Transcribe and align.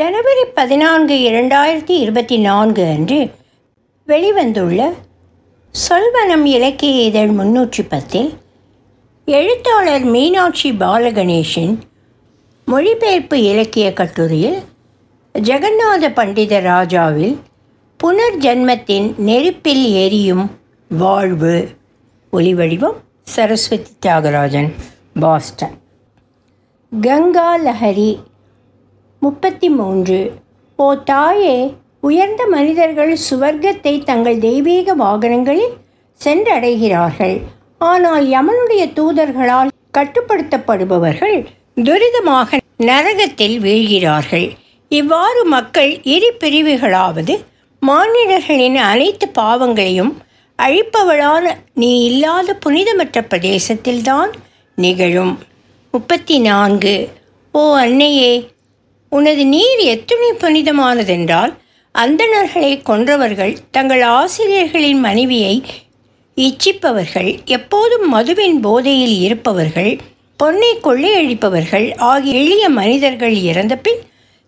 ஜனவரி 0.00 0.44
பதினான்கு 0.54 1.14
இரண்டாயிரத்தி 1.14 1.94
இருபத்தி 2.02 2.36
நான்கு 2.38 2.82
அன்று 2.84 3.30
வெளிவந்துள்ள 4.08 4.92
சொல்வனம் 5.74 6.44
இலக்கிய 6.44 7.02
இதழ் 7.02 7.32
முன்னூற்றி 7.38 7.82
பத்தில் 7.88 8.30
எழுத்தாளர் 9.24 10.04
மீனாட்சி 10.04 10.70
பாலகணேஷின் 10.72 11.74
மொழிபெயர்ப்பு 12.64 13.42
இலக்கிய 13.42 13.92
கட்டுரையில் 13.92 14.58
ஜெகநாத 15.34 16.12
பண்டித 16.14 16.60
ராஜாவில் 16.60 17.36
புனர்ஜன்மத்தின் 18.00 19.14
நெருப்பில் 19.18 19.84
எரியும் 20.04 20.50
வாழ்வு. 20.88 21.68
ஒலிவடிவம் 22.32 22.98
சரஸ்வதி 23.22 23.90
தியாகராஜன் 24.06 24.72
பாஸ்டன். 25.20 25.76
கங்கா 27.00 27.58
லஹரி 27.58 28.10
முப்பத்தி 29.22 29.68
மூன்று 29.78 30.18
ஓ 30.78 30.86
தாயே 31.08 31.56
உயர்ந்த 32.08 32.42
மனிதர்கள் 32.46 33.12
சுவர்க்கத்தை 33.24 33.92
தங்கள் 34.04 34.38
தெய்வீக 34.44 34.94
வாகனங்களில் 34.94 35.74
சென்றடைகிறார்கள். 36.20 37.34
ஆனால் 37.78 38.24
யமனுடைய 38.36 38.82
தூதர்களால் 38.98 39.72
கட்டுப்படுத்தப்படுபவர்கள் 39.98 41.36
துரிதமாக 41.88 42.58
நரகத்தில் 42.90 43.56
வீழ்கிறார்கள். 43.66 44.48
இவ்வாறு 44.90 45.42
மக்கள் 45.54 45.92
இரு 46.14 46.30
பிரிவுகளாவது 46.42 47.34
மானிடர்களின் 47.82 48.78
அனைத்து 48.90 49.28
பாவங்களையும் 49.38 50.12
அழிப்பவளான 50.58 51.44
நீ 51.82 51.90
இல்லாத 52.04 52.56
புனிதமற்ற 52.64 53.18
பிரதேசத்தில்தான் 53.30 54.32
நிகழும். 54.78 55.34
முப்பத்தி 55.94 56.38
நான்கு 56.48 56.94
ஓ 57.54 57.62
அன்னையே 57.84 58.32
உனது 59.10 59.44
நீர் 59.44 59.78
எத்துணை 59.78 60.32
புனிதமானதென்றால் 60.32 61.52
அந்தணர்களை 61.98 62.80
கொன்றவர்கள் 62.82 63.56
தங்கள் 63.70 64.02
ஆசிரியர்களின் 64.02 65.00
மனைவியை 65.00 65.62
இச்சிப்பவர்கள் 66.36 67.44
எப்போதும் 67.44 68.14
மதுவின் 68.14 68.60
போதையில் 68.60 69.20
இருப்பவர்கள் 69.20 69.98
பொன்னை 70.38 70.78
கொள்ளையழிப்பவர்கள் 70.82 71.94
ஆகிய 71.96 72.40
எளிய 72.40 72.68
மனிதர்கள் 72.68 73.34
இறந்தபின் 73.34 74.00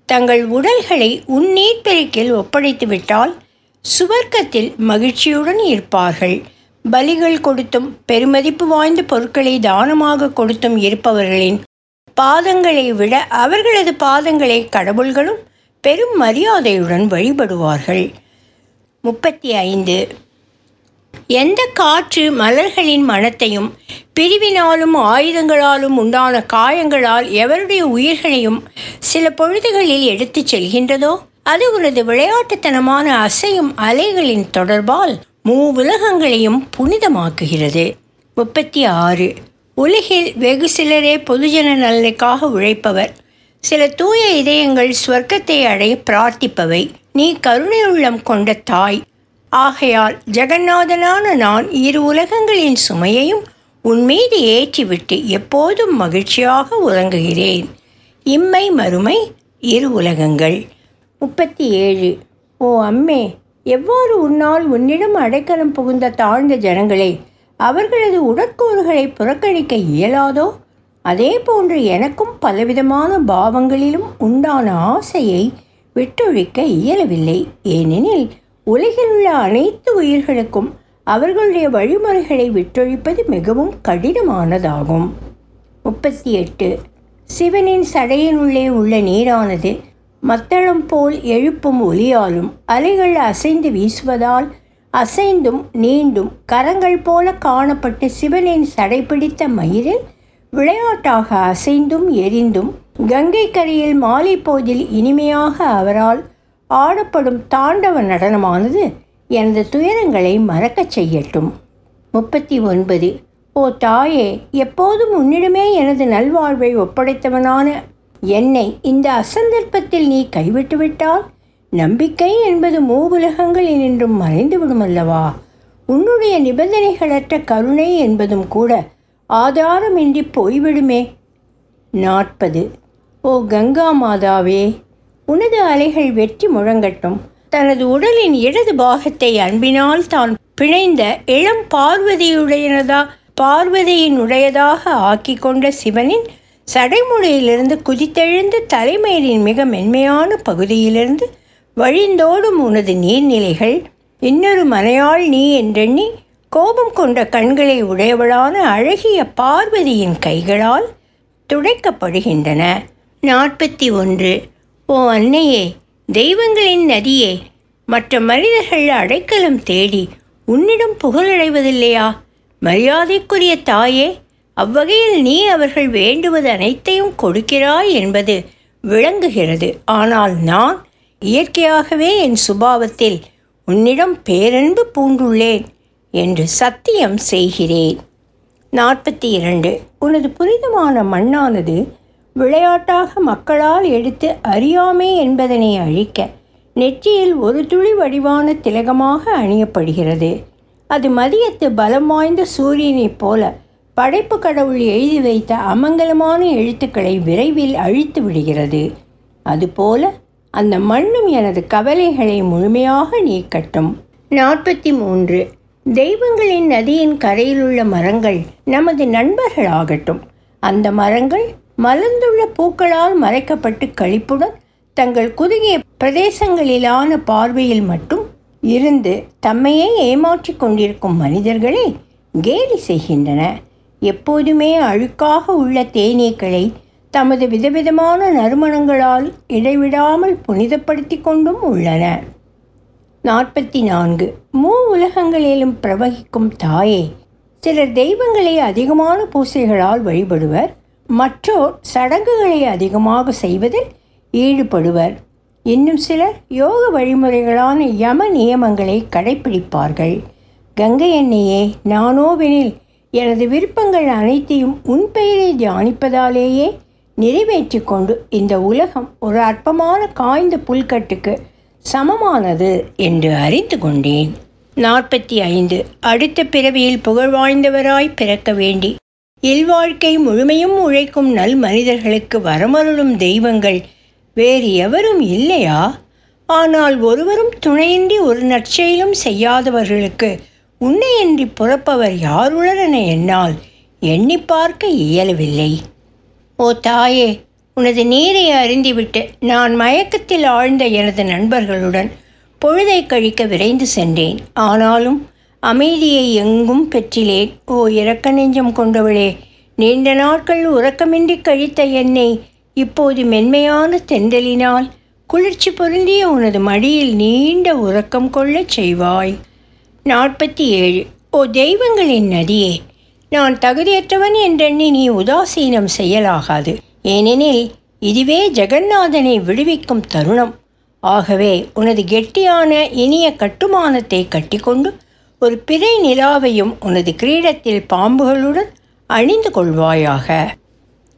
தங்கள் 0.06 0.44
உடல்களை 0.44 1.22
உன் 1.26 1.52
பெருக்கில் 1.82 2.32
ஒப்படைத்துவிட்டால் 2.34 3.34
சுவர்க்கத்தில் 3.98 4.76
மகிழ்ச்சியுடன் 4.76 5.58
இருப்பார்கள். 5.58 6.42
பலிகள் 6.90 7.40
கொடுத்தும் 7.40 7.96
பெருமதிப்பு 8.12 8.66
வாய்ந்த 8.66 9.02
பொருட்களை 9.02 9.58
தானமாக 9.58 10.30
கொடுத்தும் 10.30 10.76
இருப்பவர்களின் 10.76 11.60
பாதங்களை 12.20 12.90
விட 12.90 13.18
அவர்களது 13.18 13.94
பாதங்களை 13.98 14.68
கடவுள்களும் 14.68 15.38
பெரும் 15.80 16.16
மரியாதையுடன் 16.16 17.06
வழிபடுவார்கள். 17.06 18.12
முப்பத்தி 19.00 19.54
ஐந்து. 19.54 20.08
எந்த 21.26 21.68
காற்று 21.74 22.32
மலர்களின் 22.32 23.02
மனத்தையும் 23.02 23.74
பிரிவினாலும் 24.20 24.96
ஆயுதங்களாலும் 24.96 25.96
உண்டான 25.96 26.44
காயங்களால் 26.52 27.30
எவருடைய 27.30 27.80
உயிர்களையும் 27.80 28.62
சில 28.98 29.30
பொழுதுகளில் 29.30 30.02
எடுத்துச் 30.02 30.56
செல்கின்றதோ 30.56 31.18
அது 31.42 31.72
உனது 31.72 32.04
விளையாட்டுத்தனமான 32.04 33.04
அசையும் 33.04 33.76
அலைகளின் 33.76 34.50
தொடர்பால் 34.50 35.20
மூ 35.48 35.70
உலகங்களையும் 35.72 36.68
புனிதமாக்குகிறது. 36.78 37.92
முப்பத்தி 38.34 38.84
ஆறு. 38.84 39.34
உலகில் 39.74 40.36
வெகு 40.36 40.68
சிலரே 40.68 41.16
பொதுஜன 41.16 41.68
நலனுக்காக 41.76 42.38
உழைப்பவர். 42.40 43.12
சில 43.58 43.88
தூய 43.88 44.28
இதயங்கள் 44.28 44.94
ஸ்வர்க்கத்தை 45.06 45.64
அடைய 45.64 45.98
பிரார்த்திப்பவை. 46.10 46.90
நீ 47.12 47.36
கருணையுள்ளம் 47.46 48.22
கொண்ட 48.22 48.52
தாய். 48.52 49.02
ஆகையால் 49.48 50.18
ஜெகநாதனான 50.30 51.34
நான் 51.34 51.70
இரு 51.70 52.14
உலகங்களின் 52.14 52.76
சுமையையும் 52.88 53.42
உன்மீது 53.82 54.38
ஏற்றிவிட்டு 54.38 55.24
எப்போதும் 55.24 55.96
மகிழ்ச்சியாக 55.96 56.76
உறங்குகிறேன். 56.88 57.64
இம்மை 58.24 58.70
மறுமை 58.70 59.32
இரு 59.60 59.92
உலகங்கள். 59.92 60.64
முப்பத்தி 61.18 61.70
ஏழு 61.70 62.18
ஓ 62.58 62.82
அம்மே 62.82 63.34
எவ்வாறு 63.64 64.20
உன்னால் 64.20 64.64
உன்னிடம் 64.66 65.14
அடைக்கலம் 65.14 65.72
புகுந்த 65.72 66.10
தாழ்ந்த 66.10 66.54
ஜனங்களை 66.54 67.20
அவர்களது 67.68 68.18
உடற்கூறுகளை 68.30 69.14
புறக்கணிக்க 69.14 69.76
இயலாதோ? 69.76 70.46
அதே 71.04 71.32
போன்று 71.38 71.84
எனக்கும் 71.84 72.32
பலவிதமான 72.38 73.18
பாவங்களிலும் 73.28 74.08
உண்டான 74.18 74.74
ஆசையை 74.92 75.42
விட்டொழிக்க 75.96 76.58
இயலவில்லை. 76.78 77.38
ஏனெனில் 77.62 78.26
உலகில் 78.64 79.10
உள்ள 79.14 79.28
அனைத்து 79.46 79.94
உயிர்களுக்கும் 79.94 80.70
அவர்களுடைய 81.04 81.68
வழிமுறைகளை 81.68 82.46
விட்டொழிப்பது 82.50 83.22
மிகவும் 83.26 83.72
கடினமானதாகும். 83.88 85.08
முப்பத்தி 85.82 86.32
எட்டு 86.32 86.68
சிவனின் 87.24 87.84
சடையினுள்ளே 87.92 88.64
உள்ள 88.68 88.96
நீரானது 89.00 89.72
மத்தளம் 90.22 90.86
போல் 90.86 91.16
எழுப்பும் 91.22 91.80
ஒலியாலும் 91.82 92.50
அலைகள் 92.64 93.14
அசைந்து 93.28 93.70
வீசுவதால் 93.70 94.46
அசைந்தும் 94.94 95.62
நீண்டும் 95.72 96.30
கரங்கள் 96.46 97.02
போல 97.02 97.32
காணப்பட்டு 97.44 98.06
சிவனின் 98.06 98.66
சடைபிடித்த 98.76 99.48
மயிரில் 99.48 100.02
விளையாட்டாக 100.50 101.36
அசைந்தும் 101.36 102.08
எரிந்தும் 102.10 102.70
கங்கை 103.06 103.50
கரையில் 103.50 103.94
மாலை 103.94 104.36
போதில் 104.36 104.90
இனிமையாக 104.90 105.64
அவரால் 105.64 106.30
ஆடப்படும் 106.70 107.40
தாண்டவ 107.54 108.02
நடனமானது 108.02 108.92
எனது 109.28 109.66
துயரங்களை 109.70 110.44
மறக்கச் 110.44 110.98
செய்யட்டும். 110.98 111.50
முப்பத்தி 112.10 112.60
ஒன்பது 112.60 113.20
ஓ 113.52 113.70
தாயே 113.70 114.40
எப்போதும் 114.50 115.12
உன்னிடமே 115.12 115.72
எனது 115.72 116.04
நல்வாழ்வை 116.04 116.70
ஒப்படைத்தவனான 116.76 117.72
என்னை 118.20 118.78
இந்த 118.82 119.12
அசந்தர்ப்பத்தில் 119.12 120.06
நீ 120.06 120.28
கைவிட்டுவிட்டால் 120.36 121.22
நம்பிக்கை 121.72 122.32
என்பது 122.42 122.78
மூவுலகங்களில் 122.80 123.72
இனின்றும் 123.74 124.16
மறைந்துவிடும் 124.22 124.82
அல்லவா 124.82 125.24
உன்னுடைய 125.88 126.34
நிபந்தனைகளற்ற 126.40 127.44
கருணை 127.44 127.86
என்பதும் 127.98 128.48
கூட 128.48 128.72
ஆதாரமின்றி 129.30 130.22
போய்விடுமே. 130.36 131.00
நாற்பது. 131.92 132.62
ஓ 133.24 133.32
கங்கா 133.46 133.88
மாதாவே 134.02 134.62
உனது 135.28 135.58
அலைகள் 135.62 136.10
வெற்றி 136.12 136.46
முழங்கட்டும். 136.48 137.18
தனது 137.48 137.82
உடலின் 137.88 138.34
இடது 138.34 138.74
பாகத்தை 138.74 139.32
அன்பினால் 139.38 140.06
தான் 140.06 140.32
பிணைந்த 140.60 141.02
இளம் 141.26 141.64
பார்வதியுடையனதா 141.74 143.00
பார்வதியினுடையதாக 143.40 144.82
ஆக்கி 145.10 145.34
கொண்ட 145.34 145.70
சிவனின் 145.70 146.26
சடைமுடையிலிருந்து 146.68 147.76
குதித்தெழுந்து 147.82 148.58
தலைமையின் 148.66 149.42
மிக 149.42 149.64
மென்மையான 149.64 150.36
பகுதியிலிருந்து 150.44 151.26
வழிந்தோடும் 151.76 152.58
உனது 152.58 152.92
நீர்நிலைகள் 152.92 153.84
இன்னொரு 154.20 154.64
மலையாள் 154.66 155.28
நீ 155.28 155.52
என்றெண்ணி 155.52 156.10
கோபம் 156.48 156.90
கொண்ட 156.94 157.26
கண்களை 157.26 157.84
உடையவளான 157.84 158.50
அழகிய 158.50 159.24
பார்வதியின் 159.24 160.18
கைகளால் 160.18 160.88
துடைக்கப்படுகின்றன. 161.52 162.62
நாற்பத்தி 163.20 163.92
ஒன்று. 163.92 164.42
ஓ 164.86 165.08
அன்னையே 165.08 165.74
தெய்வங்களின் 166.12 166.88
நதியே 166.88 167.32
மற்ற 167.86 168.20
மனிதர்கள் 168.20 168.88
அடைக்கலம் 168.88 169.62
தேடி 169.62 170.08
உன்னிடம் 170.44 170.96
புகழடைவதில்லையா? 171.04 172.16
மரியாதைக்குரிய 172.62 173.62
தாயே 173.62 174.18
அவ்வகையில் 174.54 175.22
நீ 175.22 175.44
அவர்கள் 175.46 175.88
வேண்டுவது 175.88 176.50
அனைத்தையும் 176.50 177.12
கொடுக்கிறாய் 177.22 177.90
என்பது 177.90 178.44
விளங்குகிறது. 178.80 179.78
ஆனால் 179.84 180.34
நான் 180.42 180.86
இயற்கையாகவே 181.22 182.18
என் 182.18 182.36
சுபாவத்தில் 182.48 183.20
உன்னிடம் 183.66 184.22
பேரன்பு 184.22 184.86
பூண்டுள்ளேன் 184.94 185.64
என்று 186.10 186.48
சத்தியம் 186.48 187.16
செய்கிறேன். 187.16 187.98
நாற்பத்தி 188.70 189.24
இரண்டு 189.30 189.80
உனது 189.98 190.30
புனிதமான 190.30 191.02
மண்ணானது 191.02 191.86
விளையாட்டாக 192.32 193.20
மக்களால் 193.20 193.84
எடுத்து 193.84 194.34
அறியாமை 194.42 195.16
என்பதனை 195.16 195.76
அழிக்க 195.76 196.28
நெற்றியில் 196.74 197.34
ஒரு 197.34 197.66
துளி 197.66 197.94
வடிவான 197.94 198.54
திலகமாக 198.54 199.38
அணியப்படுகிறது. 199.38 200.42
அது 200.86 201.08
மதியத்து 201.10 201.70
பலம் 201.74 202.06
வாய்ந்த 202.06 202.46
சூரியனைப் 202.58 203.18
போல 203.18 203.54
படைப்பு 203.94 204.38
கடவுள் 204.38 204.78
எழுதி 204.78 205.20
வைத்த 205.20 205.54
அமங்கலமான 205.54 206.50
எழுத்துக்களை 206.50 207.18
விரைவில் 207.18 207.74
அழித்து 207.74 208.22
விடுகிறது. 208.22 208.92
அதுபோல 209.42 210.12
அந்த 210.58 210.78
மண்ணும் 210.78 211.28
எனது 211.28 211.60
கவலைகளை 211.66 212.42
முழுமையாக 212.42 213.20
நீக்கட்டும். 213.20 213.90
நாற்பத்தி 214.30 214.90
மூன்று 214.98 215.38
தெய்வங்களின் 215.94 216.66
நதியின் 216.66 217.14
கரையிலுள்ள 217.16 217.84
மரங்கள் 217.84 218.40
நமது 218.64 219.04
நண்பர்களாகட்டும். 219.04 220.20
அந்த 220.60 220.92
மரங்கள் 220.92 221.46
மலர்ந்துள்ள 221.82 222.42
பூக்களால் 222.58 223.14
மறைக்கப்பட்டு 223.22 223.90
கழிப்புடன் 223.94 224.54
தங்கள் 224.94 225.34
குறுகிய 225.34 225.78
பிரதேசங்களிலான 226.04 227.18
பார்வையில் 227.24 227.82
மட்டும் 227.82 228.24
இருந்து 228.60 229.24
தம்மையே 229.46 229.88
ஏமாற்றிக் 229.96 230.60
கொண்டிருக்கும் 230.60 231.16
மனிதர்களை 231.16 231.96
கேலி 232.42 232.76
செய்கின்றன. 232.76 233.42
எப்போதுமே 234.00 234.70
அழுக்காக 234.78 235.44
உள்ள 235.46 235.82
தேனீக்களை 235.82 236.64
தமது 237.14 237.44
விதவிதமான 237.48 238.28
நறுமணங்களால் 238.32 239.26
இடைவிடாமல் 239.56 240.36
புனிதப்படுத்தி 240.46 241.16
கொண்டும் 241.20 241.62
உள்ளன. 241.62 242.04
நாற்பத்தி 243.24 243.80
நான்கு 243.82 244.26
மூ 244.62 244.72
உலகங்களிலும் 244.94 245.74
பிரவகிக்கும் 245.82 246.48
தாயே 246.56 247.02
சிலர் 247.62 247.92
தெய்வங்களை 247.92 248.54
அதிகமான 248.58 249.18
பூசைகளால் 249.32 250.02
வழிபடுவர் 250.06 250.70
மற்றோர் 251.08 251.74
சடங்குகளை 251.92 252.60
அதிகமாக 252.64 253.32
செய்வதில் 253.32 253.88
ஈடுபடுவர். 254.34 255.14
இன்னும் 255.66 255.96
சிலர் 255.96 256.36
யோக 256.60 256.80
வழிமுறைகளான 256.98 257.78
யம 257.96 258.28
நியமங்களை 258.28 258.98
கடைப்பிடிப்பார்கள். 259.16 260.16
கங்கை 260.76 261.10
எண்ணெயே 261.22 261.62
நானோவெனில் 261.88 262.72
எனது 263.10 263.44
விருப்பங்கள் 263.48 264.08
அனைத்தையும் 264.20 264.76
உன் 264.84 265.06
பெயரை 265.12 265.50
தியானிப்பதாலேயே 265.54 266.68
நிறைவேற்றி 267.22 267.78
கொண்டு 267.80 268.14
இந்த 268.30 268.54
உலகம் 268.60 269.08
ஒரு 269.18 269.38
அற்பமான 269.40 270.00
காய்ந்த 270.20 270.56
புல்கட்டுக்கு 270.68 271.32
சமமானது 271.84 272.70
என்று 272.96 273.30
அறிந்து 273.46 273.76
கொண்டேன். 273.78 274.30
நாற்பத்தி 274.76 275.36
ஐந்து. 275.52 275.78
அடுத்த 276.00 276.44
பிறவியில் 276.44 277.02
புகழ்வாய்ந்தவராய் 277.06 278.16
பிறக்க 278.16 278.52
வேண்டி 278.52 278.90
இல்வாழ்க்கை 279.42 280.12
முழுமையும் 280.18 280.76
உழைக்கும் 280.80 281.30
நல் 281.32 281.54
மனிதர்களுக்கு 281.54 282.38
வரமருளும் 282.38 283.14
தெய்வங்கள் 283.16 283.80
வேறு 284.36 284.68
எவரும் 284.74 285.22
இல்லையா? 285.36 285.80
ஆனால் 286.48 286.96
ஒருவரும் 287.00 287.52
துணையின்றி 287.60 288.18
ஒரு 288.18 288.42
நற்செயலும் 288.42 289.14
செய்யாதவர்களுக்கு 289.24 290.30
உன்னையின்றி 290.80 291.46
புறப்பவர் 291.54 292.16
யாருளரென 292.28 292.96
என்னால் 293.06 293.54
எண்ணி 294.02 294.38
பார்க்க 294.52 294.86
இயலவில்லை. 295.06 295.72
ஓ 296.64 296.72
தாயே 296.72 297.28
உனது 297.74 298.06
நீரை 298.06 298.42
அறிந்துவிட்டு 298.50 299.20
நான் 299.40 299.74
மயக்கத்தில் 299.74 300.44
ஆழ்ந்த 300.44 300.86
எனது 300.86 301.24
நண்பர்களுடன் 301.24 302.10
பொழுதை 302.60 303.06
கழிக்க 303.06 303.44
விரைந்து 303.44 303.86
சென்றேன். 303.86 304.38
ஆனாலும் 304.52 305.28
அமைதியை 305.60 306.34
எங்கும் 306.34 306.90
பெற்றிலேன். 306.90 307.50
ஓ 307.66 307.86
இரக்க 307.86 308.30
நெஞ்சம் 308.30 308.76
கொண்டவளே 308.76 309.36
நீண்ட 309.76 310.14
நாட்கள் 310.14 310.62
உறக்கமின்றி 310.72 311.40
கழித்த 311.40 311.82
என்னை 311.84 312.40
இப்போது 312.74 313.24
மென்மையான 313.24 314.00
தென்றலினால் 314.08 314.88
குளிர்ச்சி 315.26 315.70
பொருந்திய 315.70 316.28
உனது 316.28 316.60
மடியில் 316.60 317.14
நீண்ட 317.14 317.76
உறக்கம் 317.76 318.30
கொள்ளச் 318.30 318.80
செய்வாய். 318.80 319.34
நாற்பத்தி 320.04 320.66
ஏழு. 320.78 321.04
ஓ 321.30 321.44
தெய்வங்களின் 321.44 322.28
நதியே 322.28 322.80
நான் 323.32 323.54
தகுதியற்றவன் 323.58 324.34
என்றெண்ணி 324.42 324.90
நீ 324.90 325.10
உதாசீனம் 325.10 325.86
செய்யலாகாது. 325.98 326.72
ஏனெனில் 327.02 327.70
இதுவே 328.00 328.50
ஜெகநாதனை 328.50 329.34
விடுவிக்கும் 329.44 330.02
தருணம். 330.06 330.54
ஆகவே 331.00 331.52
உனது 331.74 332.02
கெட்டியான 332.02 332.72
இனிய 332.92 333.26
கட்டுமானத்தை 333.36 334.28
கட்டிக்கொண்டு 334.28 334.90
ஒரு 335.38 335.58
பிறை 335.58 335.92
நிலாவையும் 336.02 336.74
உனது 336.80 337.14
கிரீடத்தில் 337.22 337.82
பாம்புகளுடன் 337.92 338.70
அணிந்து 339.06 339.50
கொள்வாயாக. 339.54 340.48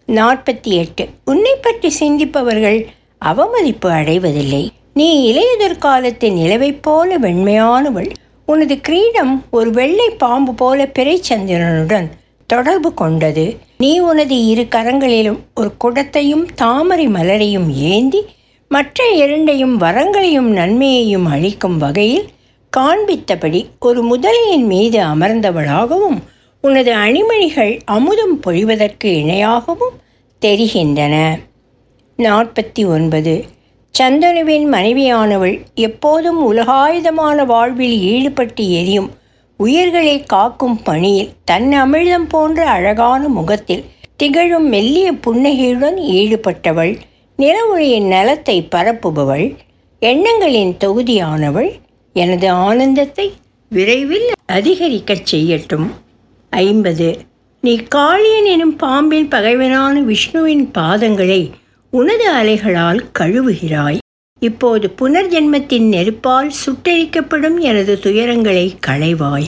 நாற்பத்தி 0.08 0.72
எட்டு 0.82 1.06
உன்னை 1.24 1.54
பற்றி 1.62 1.90
சிந்திப்பவர்கள் 2.00 2.80
அவமதிப்பு 3.18 3.90
அடைவதில்லை. 3.90 4.64
நீ 4.94 5.08
இளையுதற்காலத்து 5.32 6.32
நிலவைப் 6.32 6.82
போல 6.82 7.18
வெண்மையானவள். 7.18 8.10
உனது 8.46 8.80
கிரீடம் 8.80 9.44
ஒரு 9.50 9.70
வெள்ளை 9.70 10.10
பாம்பு 10.10 10.54
போல 10.54 10.90
பிறைச்சந்திரனுடன் 10.98 12.08
தொடர்பு 12.46 12.94
கொண்டது. 12.94 13.56
நீ 13.78 13.98
உனது 13.98 14.46
இரு 14.46 14.62
கரங்களிலும் 14.62 15.38
ஒரு 15.54 15.74
குடத்தையும் 15.84 16.46
தாமரை 16.54 17.08
மலரையும் 17.08 17.70
ஏந்தி 17.70 18.24
மற்ற 18.68 19.08
இரண்டையும் 19.08 19.80
வரங்களையும் 19.80 20.50
நன்மையையும் 20.52 21.26
அளிக்கும் 21.26 21.78
வகையில் 21.78 22.28
காண்பித்தபடி 22.76 23.64
ஒரு 23.78 24.16
முதலையின் 24.16 24.66
மீது 24.66 25.00
அமர்ந்தவளாகவும் 25.00 26.18
உனது 26.60 26.92
அணிமணிகள் 26.94 27.80
அமுதம் 27.84 28.40
பொழிவதற்கு 28.46 29.04
இணையாகவும் 29.04 29.96
தெரிகின்றன. 30.38 31.38
நாற்பத்தி 32.18 32.86
ஒன்பது. 32.86 33.44
சந்தனுவின் 33.98 34.66
மனைவியானவள் 34.72 35.56
எப்போதும் 35.74 36.52
உலகாயுதமான 36.52 37.46
வாழ்வில் 37.46 37.98
ஈடுபட்டு 37.98 38.70
எரியும் 38.70 39.10
உயிர்களை 39.60 40.22
காக்கும் 40.26 40.82
பணியில் 40.82 41.30
தன் 41.44 41.72
அமிழ்தம் 41.72 42.28
போன்ற 42.28 42.68
அழகான 42.68 43.28
முகத்தில் 43.28 43.84
திகழும் 44.16 44.68
மெல்லிய 44.68 45.12
புன்னகையுடன் 45.12 45.98
ஈடுபட்டவள் 46.14 46.92
நிலவொளியின் 47.38 48.08
நலத்தை 48.08 48.68
பரப்புபவள் 48.74 49.46
எண்ணங்களின் 50.02 50.76
தொகுதியானவள். 50.84 51.70
எனது 52.16 52.50
ஆனந்தத்தை 52.50 53.32
விரைவில் 53.70 54.28
அதிகரிக்கச் 54.52 55.26
செய்யட்டும். 55.30 55.86
ஐம்பது. 56.52 57.08
நீ 57.60 57.80
காளியன் 57.94 58.44
எனும் 58.44 58.76
பாம்பின் 58.76 59.28
பகைவனான 59.28 60.00
விஷ்ணுவின் 60.00 60.70
பாதங்களை 60.78 61.42
உனது 61.98 62.26
அலைகளால் 62.32 63.00
கழுவுகிறாய். 63.18 63.98
இப்போது 64.38 64.86
புனர்ஜென்மத்தின் 65.00 65.86
நெருப்பால் 65.94 66.50
சுட்டெரிக்கப்படும் 66.62 67.58
எனது 67.58 67.98
துயரங்களை 68.02 68.64
களைவாய். 68.86 69.44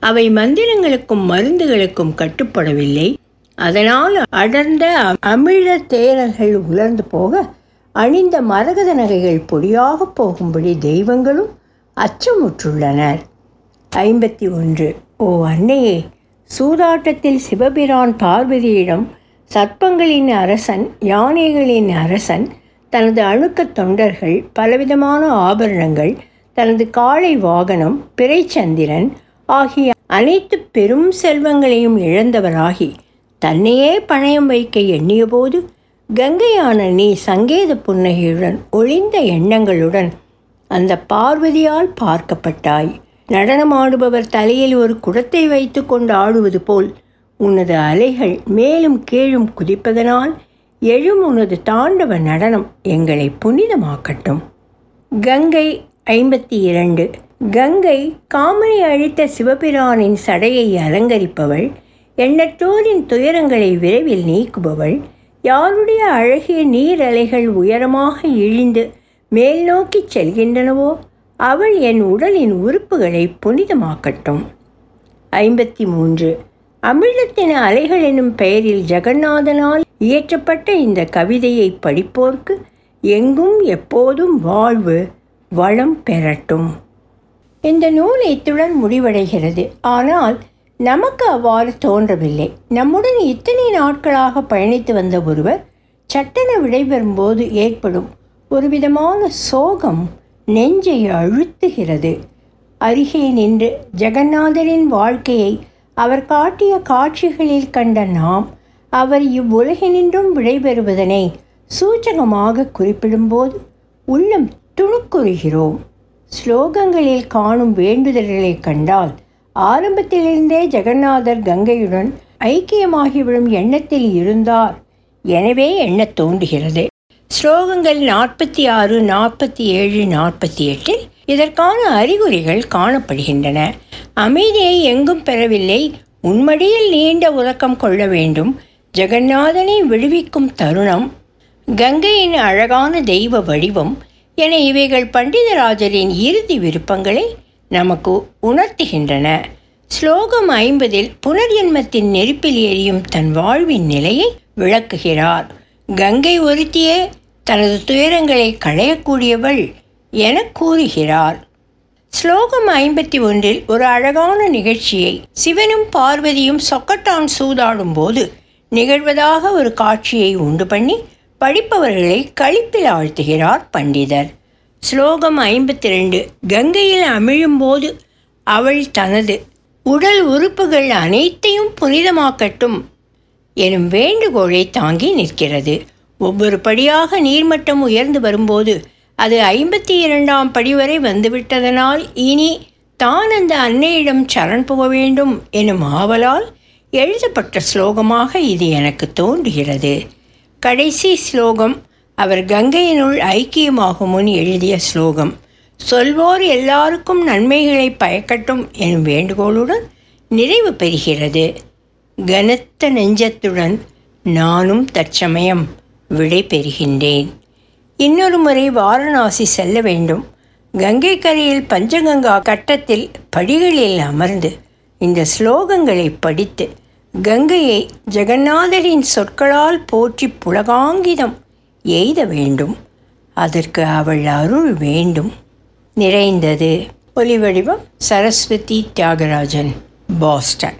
அவை 0.00 0.30
மந்திரங்களுக்கும் 0.30 1.22
மருந்துகளுக்கும் 1.30 2.14
கட்டுப்படவில்லை. 2.16 3.14
அதனால் 3.54 4.16
அடர்ந்த 4.30 5.14
அமிழ 5.26 5.76
தேரல்கள் 5.88 6.54
உலர்ந்து 6.54 7.04
போக 7.04 7.44
அணிந்த 7.92 8.42
மரகத 8.42 8.94
நகைகள் 8.94 9.42
பொடியாக 9.52 10.08
போகும்படி 10.14 10.78
தெய்வங்களும் 10.78 11.50
அச்சமுற்றுள்ளனர். 11.96 13.20
ஐம்பத்தி 13.96 14.52
ஒன்று. 14.52 14.96
ஓ 15.16 15.46
அன்னையே 15.46 15.96
சூதாட்டத்தில் 16.58 17.44
சிவபிரான் 17.50 18.16
பார்வதியிடம் 18.16 19.04
சர்ப்பங்களின் 19.50 20.28
அரசன் 20.28 20.84
யானைகளின் 21.00 21.90
அரசன் 21.94 22.48
தனது 22.90 23.22
அணுக்கத் 23.22 23.74
தொண்டர்கள் 23.74 24.44
பலவிதமான 24.52 25.26
ஆபரணங்கள் 25.26 26.12
தனது 26.52 26.90
காளை 26.90 27.36
வாகனம் 27.36 27.96
பிறைச்சந்திரன் 28.20 29.08
ஆகிய 29.46 29.92
அனைத்து 30.06 30.58
பெரும் 30.72 31.12
செல்வங்களையும் 31.22 31.96
இழந்தவராகி 31.98 32.90
தன்னையே 33.38 33.98
பணயம் 33.98 34.46
வைக்க 34.46 34.80
எண்ணியபோது 34.80 35.60
கங்கையான 36.14 36.88
நீ 36.90 37.12
சங்கேத 37.12 37.76
புன்னகையுடன் 37.76 38.58
ஒளிந்த 38.70 39.18
எண்ணங்களுடன் 39.20 40.10
அந்த 40.70 41.02
பார்வதியால் 41.12 41.90
பார்க்கப்பட்டாய். 42.00 42.92
நடனமாடுபவர் 43.32 44.30
தலையில் 44.30 44.74
ஒரு 44.74 45.00
குடத்தை 45.00 45.46
வைத்து 45.46 45.86
கொண்டு 45.86 46.12
ஆடுவது 46.14 46.60
போல் 46.60 46.88
உனது 47.36 47.76
அலைகள் 47.76 48.40
மேலும் 48.46 49.04
கீழும் 49.04 49.50
குதிப்பதனால் 49.58 50.34
எழும் 50.80 51.24
உனது 51.24 51.60
தாண்டவ 51.70 52.20
நடனம் 52.20 52.66
எங்களை 52.82 53.30
புனிதமாக்கட்டும். 53.44 54.40
கங்கை 55.20 55.84
ஐம்பத்தி 56.10 56.44
இரண்டு. 56.48 57.10
கங்கை 57.50 58.16
காமனை 58.34 58.80
அழித்த 58.80 59.28
சிவபிரானின் 59.38 60.16
சடையை 60.26 60.66
அலங்கரிப்பவள் 60.88 61.70
எண்ணற்றோரின் 62.16 63.02
துயரங்களை 63.06 63.78
விரைவில் 63.78 64.24
நீக்குபவள் 64.24 65.00
யாருடைய 65.42 66.06
அழகிய 66.06 66.64
நீர் 66.64 67.02
அலைகள் 67.02 67.48
உயரமாக 67.48 68.28
இழிந்து 68.28 68.92
மேல் 69.28 69.64
நோக்கி 69.64 70.04
செல்கின்றனவோ 70.14 70.96
அவள் 71.36 71.78
என் 71.78 72.00
உடலின் 72.00 72.52
உறுப்புகளை 72.52 73.32
புனிதமாக்கட்டும். 73.46 74.42
ஐம்பத்தி 75.32 75.86
மூன்று. 75.86 76.38
அமிர்தத்தின் 76.88 77.52
அலைகள் 77.66 78.02
எனும் 78.02 78.34
பெயரில் 78.34 78.82
ஜெகநாதனால் 78.88 79.82
இயற்றப்பட்ட 80.00 80.68
இந்த 80.68 81.04
கவிதையை 81.04 81.78
படிப்போர்க்கு 81.86 82.54
எங்கும் 83.00 83.60
எப்போதும் 83.60 84.40
வாழ்வு 84.40 84.98
வளம் 85.52 86.02
பெறட்டும். 86.02 86.68
இந்த 87.60 87.90
நூல் 87.90 88.22
இத்துடன் 88.24 88.74
முடிவடைகிறது. 88.84 89.64
ஆனால் 89.80 90.38
நமக்கு 90.76 91.26
அவ்வாறு 91.26 91.72
தோன்றவில்லை. 91.78 92.52
நம்முடன் 92.68 93.18
இத்தனை 93.18 93.70
நாட்களாக 93.70 94.40
பயணித்து 94.40 94.92
வந்த 94.92 95.20
ஒருவர் 95.20 95.60
சட்டென 96.10 96.50
விடைபெறும்போது 96.64 97.50
ஏற்படும் 97.50 98.08
ஒரு 98.48 98.68
விதமான 98.68 99.28
சோகம் 99.28 100.02
நெஞ்சை 100.44 101.02
அழுத்துகிறது. 101.20 102.18
அருகே 102.80 103.28
நின்று 103.28 103.70
ஜெகநாதரின் 103.98 104.88
வாழ்க்கையை 104.98 105.52
அவர் 105.94 106.24
காட்டிய 106.24 106.78
காட்சிகளில் 106.78 107.70
கண்ட 107.70 108.04
நாம் 108.04 108.48
அவர் 108.88 109.22
இவ்வுலகினின்றும் 109.22 110.30
விடைபெறுவதனை 110.36 111.32
சூச்சகமாக 111.80 112.70
குறிப்பிடும்போது 112.78 113.52
உள்ளம் 114.04 114.50
துணுக்குறுகிறோம். 114.80 115.76
ஸ்லோகங்களில் 116.28 117.26
காணும் 117.26 117.76
வேண்டுதல்களைக் 117.76 118.62
கண்டால் 118.62 119.14
ஆரம்பத்திலிருந்தே 119.52 120.66
ஜெகநாதர் 120.66 121.42
கங்கையுடன் 121.42 122.14
ஐக்கியமாகிவிடும் 122.40 123.48
எண்ணத்தில் 123.48 124.14
இருந்தார். 124.14 124.82
எனவே 125.22 125.76
எண்ணத் 125.76 126.16
தோன்றுகிறது. 126.16 126.86
ஸ்லோகங்கள் 127.42 128.00
நாற்பத்தி 128.02 128.70
ஆறு 128.70 129.00
நாற்பத்தி 129.00 129.58
ஏழு 129.58 130.16
நாற்பத்தி 130.16 130.56
எட்டில் 130.56 131.08
இதற்கான 131.26 131.88
அறிகுறிகள் 131.88 132.62
காணப்படுகின்றன. 132.74 133.72
அமைதியை 134.14 134.82
எங்கும் 134.82 135.22
பெறவில்லை. 135.22 135.92
உன்மடியில் 136.22 136.88
நீண்ட 136.88 137.32
உறக்கம் 137.32 137.76
கொள்ள 137.76 138.06
வேண்டும். 138.06 138.60
ஜெகநாதனை 138.98 139.80
விடுவிக்கும் 139.80 140.54
தருணம். 140.54 141.12
கங்கையின் 141.76 142.34
அழகான 142.34 143.02
தெய்வ 143.02 143.40
வடிவம். 143.40 144.02
என 144.34 144.58
இவைகள் 144.58 145.06
பண்டிதராஜரின் 145.06 146.14
இறுதி 146.14 146.58
விருப்பங்களை 146.58 147.24
நமக்கு 147.68 148.26
உணர்த்துகின்றன. 148.42 149.44
ஸ்லோகம் 149.86 150.50
ஐம்பதில் 150.50 151.10
புனர்ஜென்மத்தின் 151.26 152.10
நெருப்பில் 152.10 152.62
எரியும் 152.62 153.00
தன் 153.00 153.30
வாழ்வின் 153.30 153.86
நிலையை 153.86 154.32
விளக்குகிறார். 154.54 155.54
கங்கை 155.94 156.40
ஒருத்தியே 156.40 157.08
தனது 157.42 157.80
துயரங்களை 157.86 158.58
களையக்கூடியவள். 158.64 159.72
என 160.16 160.42
கூறுகிறார் 160.52 161.48
ஸ்லோகம் 162.12 162.68
ஐம்பத்தி 162.68 163.20
ஒன்றில் 163.20 163.64
ஒரு 163.66 163.84
அழகான 163.84 164.48
நிகழ்ச்சியை 164.48 165.22
சிவனும் 165.32 165.86
பார்வதியும் 165.96 166.60
சொக்கட்டான் 166.70 167.26
சூதாடும் 167.38 167.92
போது 167.92 168.32
நிகழ்வதாக 168.72 169.50
ஒரு 169.50 169.72
காட்சியை 169.72 170.36
உண்டு 170.36 170.66
பண்ணி 170.66 170.96
படிப்பவர்களை 171.40 172.32
களிப்பில் 172.40 172.88
ஆழ்த்துகிறார் 172.92 173.62
பண்டிதர். 173.76 174.28
ஸ்லோகம் 174.82 175.38
ஐம்பத்தி 175.38 175.88
ரெண்டு 175.88 176.26
கங்கையில் 176.48 177.06
அமிழும்போது 177.08 177.90
அவள் 178.46 178.90
தனது 178.90 179.42
உடல் 179.82 180.22
உறுப்புகள் 180.22 180.90
அனைத்தையும் 180.90 181.70
புனிதமாக்கட்டும் 181.80 182.78
எனும் 183.54 183.88
வேண்டுகோளை 183.88 184.70
தாங்கி 184.70 185.12
நிற்கிறது. 185.12 185.86
ஒவ்வொரு 186.18 186.58
படியாக 186.58 187.20
நீர்மட்டம் 187.20 187.80
உயர்ந்து 187.80 188.20
வரும்போது 188.20 188.74
அது 189.16 189.36
ஐம்பத்தி 189.42 189.96
இரண்டாம் 190.00 190.50
படி 190.50 190.74
வரை 190.74 190.98
வந்துவிட்டதனால் 190.98 192.02
இனி 192.14 192.66
தான் 192.96 193.30
அந்த 193.30 193.54
அன்னையிடம் 193.58 194.24
சரண் 194.34 194.66
புக 194.66 194.88
வேண்டும் 194.88 195.42
எனும் 195.50 195.82
ஆவலால் 195.82 196.46
எழுதப்பட்ட 196.90 197.60
ஸ்லோகமாக 197.74 198.34
இது 198.34 198.68
எனக்கு 198.68 199.12
தோன்றுகிறது. 199.12 199.94
கடைசி 200.58 201.16
ஸ்லோகம் 201.16 201.82
அவர் 202.14 202.44
கங்கையினுள் 202.44 203.18
ஐக்கியமாகும் 203.36 204.12
முன் 204.14 204.26
எழுதிய 204.26 204.78
ஸ்லோகம். 204.78 205.32
சொல்வோர் 205.90 206.44
எல்லாருக்கும் 206.46 207.22
நன்மைகளை 207.24 207.88
பயக்கட்டும் 207.90 208.62
எனும் 208.72 209.06
வேண்டுகோளுடன் 209.06 209.84
நிறைவு 210.28 210.70
பெறுகிறது. 210.70 211.54
கனத்த 212.26 212.90
நெஞ்சத்துடன் 212.90 213.78
நானும் 214.22 214.84
தற்சமயம் 214.84 215.64
விடை 216.08 216.44
பெறுகின்றேன். 216.44 217.28
இன்னொரு 217.96 218.38
முறை 218.38 218.70
வாரணாசி 218.70 219.44
செல்ல 219.44 219.80
வேண்டும். 219.80 220.26
கங்கை 220.72 221.18
கரையில் 221.18 221.66
பஞ்சகங்கா 221.68 222.42
கட்டத்தில் 222.42 223.10
படிகளில் 223.30 223.98
அமர்ந்து 223.98 224.50
இந்த 224.98 225.24
ஸ்லோகங்களை 225.38 226.14
படித்து 226.20 226.68
கங்கையை 227.22 227.88
ஜெகநாதரின் 228.10 229.06
சொற்களால் 229.14 229.84
போற்றி 229.86 230.32
புலகாங்கிதம் 230.44 231.34
எய்த 231.82 232.24
வேண்டும். 232.24 232.76
அதற்கு 233.36 233.84
அவள் 233.84 234.26
அருள் 234.26 234.72
வேண்டும். 234.74 235.32
நிறைந்தது. 235.94 236.86
ஒலிவடிவம் 237.16 237.82
சரஸ்வதி 237.96 238.88
தியாகராஜன் 238.94 239.72
பாஸ்டன். 240.18 240.78